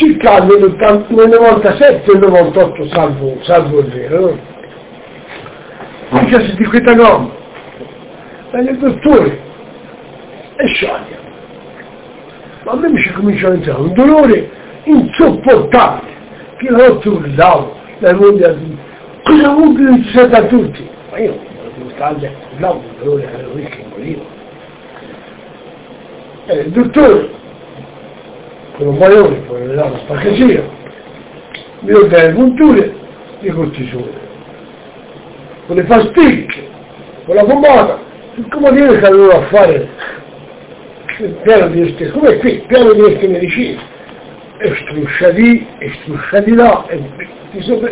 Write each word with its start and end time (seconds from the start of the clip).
circa 0.00 0.38
nel 0.44 0.74
97 1.08 2.10
e 2.10 2.18
98 2.18 2.88
salvo, 2.88 3.36
salvo 3.42 3.80
il 3.80 3.86
vero, 3.88 4.38
no? 6.08 6.20
Dice 6.20 6.54
di 6.54 6.64
questa 6.64 6.94
gomma, 6.94 7.30
dagli 8.50 8.70
dottori 8.78 9.38
e 10.56 10.66
scioglie. 10.68 11.18
Ma 12.64 12.72
a 12.72 12.76
me 12.76 12.88
mi 12.88 13.00
ci 13.02 13.12
comincia 13.12 13.48
a 13.48 13.52
entrare 13.52 13.80
un 13.80 13.92
dolore 13.92 14.50
insopportabile, 14.84 16.12
che 16.56 16.70
notte 16.70 17.08
urlavo, 17.08 17.76
la 17.98 18.14
moglie 18.14 18.58
cosa 19.22 19.48
vuoi 19.50 19.74
che 19.74 19.82
non 19.82 20.02
ci 20.02 20.10
sia 20.10 20.26
da 20.26 20.42
tutti? 20.44 20.88
Ma 21.10 21.18
io 21.18 21.38
stare, 21.94 22.36
urlavo 22.54 22.78
un 22.78 23.04
dolore, 23.04 23.30
ero 23.32 23.52
che 23.52 23.84
morivo. 23.90 24.22
E 26.46 26.54
il 26.54 26.70
dottore, 26.70 27.28
con 28.80 28.88
un 28.88 29.66
mi 29.66 29.74
dava 29.74 29.88
una 29.88 29.98
spaccatura, 29.98 30.62
mi 31.80 31.92
dà 31.92 32.06
delle 32.06 32.32
punture 32.32 32.94
di 33.40 33.50
cortisone, 33.50 34.10
con 35.66 35.76
le 35.76 35.84
pasticche, 35.84 36.68
con 37.26 37.34
la 37.34 37.44
pomata, 37.44 37.98
il 38.36 38.48
comodino 38.48 38.92
che 38.92 39.06
avevo 39.06 39.32
a 39.32 39.42
fare 39.48 39.88
piano 41.42 41.68
di 41.68 41.80
queste, 41.80 42.10
come 42.10 42.38
qui, 42.38 42.64
piano 42.66 42.92
di 42.94 43.00
queste 43.00 43.28
medicine, 43.28 43.78
e 44.56 44.74
struscia 44.74 45.30
di, 45.30 45.66
e 45.78 45.92
struscia 46.00 46.40
di 46.40 46.54
là, 46.54 46.86
e, 46.88 47.02
di 47.50 47.60
sopra, 47.60 47.90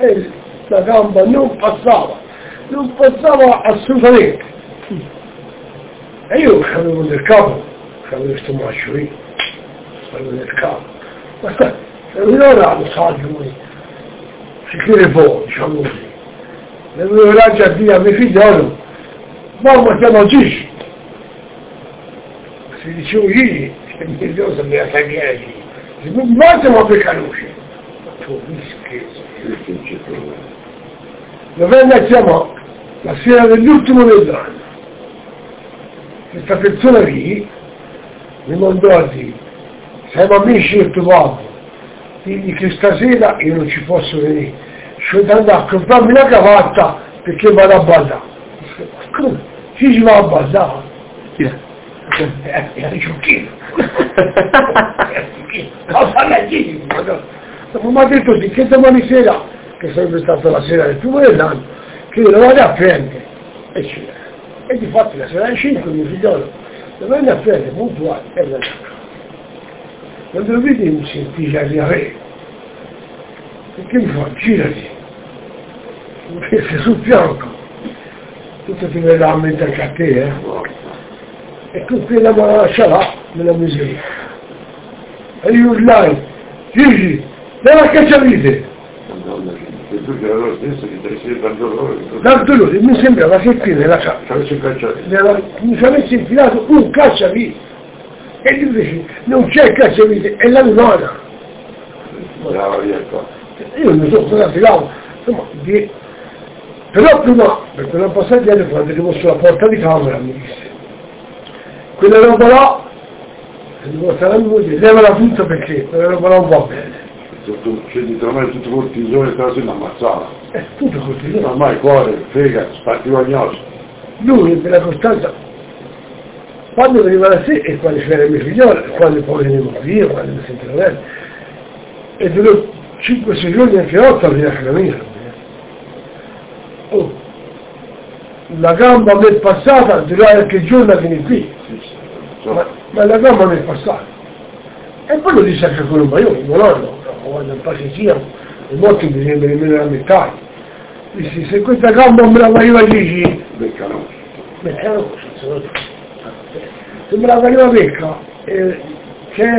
e 0.00 0.30
la 0.68 0.80
gamba 0.82 1.24
non 1.24 1.56
passava, 1.56 2.18
non 2.68 2.94
passava 2.94 3.62
assolutamente. 3.62 4.44
E 6.28 6.38
io 6.40 6.60
avevo 6.74 7.02
nel 7.04 7.22
capo, 7.22 7.62
avevo 8.10 8.32
questo 8.32 8.52
macio 8.52 8.92
lì, 8.92 9.24
nel 10.18 10.52
capo, 10.54 10.82
ma 11.40 11.52
sta, 11.52 11.74
era 12.12 12.74
lo 12.74 12.86
saggio, 12.90 13.44
si 14.68 14.76
chiede 14.84 15.08
poi, 15.10 15.44
diciamo 15.46 15.74
così. 15.76 16.04
Le 16.96 17.02
avevo 17.02 17.54
già 17.54 17.68
dire 17.68 17.94
a 17.94 17.98
mio 17.98 18.12
figliolo, 18.12 18.76
mamma 19.60 19.98
siamo 19.98 20.18
agisci, 20.18 20.68
se 22.82 22.94
dicevo 22.94 23.28
ieri, 23.28 23.74
mi 24.06 24.16
figlio 24.18 24.54
sapeva 24.54 24.86
tagliare 24.86 25.36
lì, 25.36 25.54
se 26.02 26.10
non 26.10 26.34
basta 26.34 26.84
per 26.84 26.98
caluce, 26.98 27.54
tu 28.24 28.40
mi 28.46 28.60
scherzi, 28.80 30.00
Novella 31.54 32.04
siamo 32.06 32.54
la 33.02 33.14
sera 33.22 33.46
dell'ultimo 33.46 34.04
dell'anno. 34.04 34.64
Questa 36.30 36.56
persona 36.56 36.98
lì 37.00 37.48
mi 38.44 38.56
mandò 38.56 38.88
a 38.88 39.02
dire, 39.04 39.32
siamo 40.10 40.34
amici 40.36 40.76
del 40.76 40.90
tuo 40.90 41.02
babbo, 41.02 41.40
digli 42.22 42.54
che 42.54 42.70
stasera 42.70 43.36
io 43.40 43.56
non 43.56 43.68
ci 43.68 43.82
posso 43.82 44.20
venire, 44.20 44.52
sto 45.08 45.18
andando 45.18 45.52
a 45.52 45.66
comprarmi 45.68 46.10
una 46.10 46.26
cavatta 46.26 46.98
perché 47.22 47.52
vado 47.52 47.74
a 47.74 47.82
ballare. 47.82 48.34
Come? 49.12 49.40
Chi 49.74 49.92
ci 49.92 50.02
va 50.02 50.16
a 50.16 50.22
ballare? 50.22 50.94
Yeah. 51.36 51.64
Era 52.74 52.88
di 52.88 53.00
ciocchino. 53.00 53.48
Ma 55.88 56.12
parla 56.12 56.38
mi 57.82 57.98
ha 57.98 58.04
detto 58.04 58.40
sì, 58.40 58.48
che 58.50 58.66
domani 58.68 59.06
sera, 59.06 59.42
che 59.78 59.92
sarebbe 59.92 60.20
stata 60.20 60.50
la 60.50 60.62
sera 60.62 60.86
del 60.86 60.96
primo 60.96 61.18
dell'anno, 61.20 61.62
che 62.10 62.20
io 62.20 62.30
lo 62.30 62.38
vado 62.38 62.60
a 62.60 62.68
prendere. 62.70 63.24
E 63.72 63.82
c'era. 63.82 64.12
E 64.68 64.78
di 64.78 64.86
fatto 64.86 65.16
la 65.16 65.26
sera 65.28 65.46
alle 65.46 65.56
5 65.56 65.90
mio 65.90 66.06
figliolo 66.06 66.50
lo 66.98 67.06
venne 67.08 67.30
a 67.30 67.36
prendere 67.36 67.70
puntuale 67.70 68.22
e 68.34 68.42
venne 68.42 68.94
a 70.38 70.58
mi 70.58 71.06
sentì 71.06 71.50
già 71.50 71.62
di 71.62 71.78
avere. 71.78 72.14
Perché 73.74 73.98
mi 73.98 74.06
fa, 74.06 74.32
girati. 74.34 74.88
Mi 76.28 76.40
fece 76.48 76.78
sul 76.78 76.98
fianco. 77.02 77.46
Tutto 78.66 78.86
ti 78.88 78.98
verrà 78.98 79.32
a 79.32 79.36
mente 79.36 79.64
anche 79.64 79.82
a 79.82 79.90
te, 79.90 80.24
eh? 80.24 80.32
E 81.72 81.84
con 81.86 82.04
quella 82.04 82.32
mano 82.32 82.56
lasciava, 82.56 83.14
me 83.32 83.44
la 83.44 83.52
mise 83.52 83.82
lì. 83.82 83.98
E 85.42 85.52
io 85.52 85.70
urlai, 85.70 86.16
Gigi, 86.72 87.22
dai 87.62 87.74
la 87.80 87.90
cacciavite! 87.90 88.64
Madonna, 89.08 89.52
e 89.52 90.04
tu 90.04 90.18
che 90.18 90.24
era 90.24 90.34
lo 90.34 90.56
stesso 90.56 90.86
che 90.88 91.00
ti 91.08 91.20
sei 91.22 91.40
dal 91.40 91.56
dolore. 91.56 91.96
Dal 92.20 92.44
dolore 92.44 92.80
mi 92.80 92.98
sembrava 93.00 93.38
che 93.38 93.56
qui 93.56 93.74
nella 93.74 93.98
nella- 95.06 95.40
mi 95.60 95.76
ci 95.76 95.84
avesse 95.84 96.14
infilato 96.14 96.64
un 96.68 96.90
cacciavite. 96.90 97.74
E 98.42 98.54
gli 98.54 98.66
dice, 98.66 99.04
non 99.24 99.48
c'è 99.48 99.72
cacciavite, 99.72 100.36
è 100.36 100.48
la 100.48 100.62
lunana. 100.62 101.24
Io 103.76 103.94
non 103.94 104.08
so 104.10 104.22
cosa 104.24 104.50
tiravo, 104.50 104.88
insomma, 105.18 105.48
di... 105.62 105.90
però 106.92 107.20
prima, 107.22 107.58
perché 107.74 107.96
non 107.96 108.12
passati 108.12 108.48
anni 108.50 108.68
quando 108.68 108.92
ero 108.92 109.12
sulla 109.12 109.34
porta 109.34 109.66
di 109.68 109.78
camera 109.78 110.18
mi 110.18 110.32
disse, 110.32 110.70
quella 111.96 112.18
roba 112.18 112.48
là, 112.48 112.84
se 113.82 113.90
devo 113.90 114.14
stare 114.16 114.34
a 114.34 114.38
moglie, 114.38 114.78
levala 114.78 115.14
tutta 115.14 115.44
perché 115.44 115.86
quella 115.86 116.08
roba 116.08 116.28
là 116.28 116.36
non 116.36 116.48
va 116.48 116.58
bene. 116.60 117.04
Sotto, 117.44 117.80
scendi 117.88 118.18
tra 118.18 118.32
me 118.32 118.46
e 118.46 118.50
tutto 118.50 118.70
cortisone, 118.70 119.32
stava 119.32 119.52
sendo 119.54 119.70
ammazzato. 119.70 120.26
È 120.50 120.64
tutto 120.76 120.98
no? 120.98 121.48
Ormai 121.48 121.78
cuore, 121.78 122.24
fega, 122.30 122.66
sparti 122.72 123.08
guagnosi. 123.08 123.58
Lui 124.18 124.60
nella 124.60 124.80
costanza, 124.80 125.32
quando 126.76 127.02
veniva 127.02 127.28
da 127.28 127.42
sé 127.44 127.54
e 127.54 127.78
quando 127.78 128.00
c'era 128.00 128.24
il 128.24 128.32
mio 128.32 128.40
figliolo, 128.44 128.82
quando 128.98 129.22
poi 129.22 129.44
venivo 129.44 129.72
io, 129.82 130.08
quando 130.08 130.32
mi 130.32 130.42
sentivo 130.44 130.74
bene, 130.74 130.98
e 132.18 132.30
durò 132.30 132.50
5-6 133.00 133.50
giorni 133.50 133.78
anche 133.78 133.98
8 133.98 134.26
a 134.26 134.28
venire 134.28 134.48
a 134.48 134.52
casa 134.52 134.70
mia. 134.72 134.98
Oh, 136.90 137.12
la 138.60 138.74
gamba 138.74 139.14
mi 139.14 139.24
è 139.24 139.34
passata, 139.36 140.00
durò 140.00 140.26
anche 140.26 140.56
il 140.56 140.66
giorno 140.66 140.92
a 140.92 140.96
venire 140.96 141.22
qui, 141.22 141.50
ma, 142.44 142.66
ma 142.90 143.04
la 143.06 143.18
gamba 143.20 143.46
mi 143.46 143.56
è 143.56 143.60
passata. 143.60 144.04
E 145.06 145.16
poi 145.16 145.32
lo 145.32 145.42
disse 145.44 145.64
anche 145.64 145.86
con 145.86 146.00
un 146.00 146.08
baione, 146.10 146.42
non 146.42 146.60
hanno, 146.60 146.98
quando 147.22 147.54
pace 147.62 147.90
siano, 147.94 148.20
e 148.68 148.74
molti 148.74 149.06
mi 149.06 149.24
sembra 149.24 149.48
nemmeno 149.48 149.76
la 149.76 149.84
metà. 149.84 150.30
Dissi, 151.12 151.46
se 151.46 151.62
questa 151.62 151.90
gamba 151.90 152.26
me 152.26 152.38
la 152.38 152.50
variva 152.50 152.82
dici, 152.82 153.44
beccano. 153.56 154.04
Beh, 154.60 154.74
era 154.76 155.02
così, 156.34 156.50
se 156.50 156.58
no- 156.60 157.04
se 157.08 157.16
me 157.16 157.26
la 157.26 157.40
veniva 157.40 157.68
becca, 157.68 158.26
eh, 158.44 159.05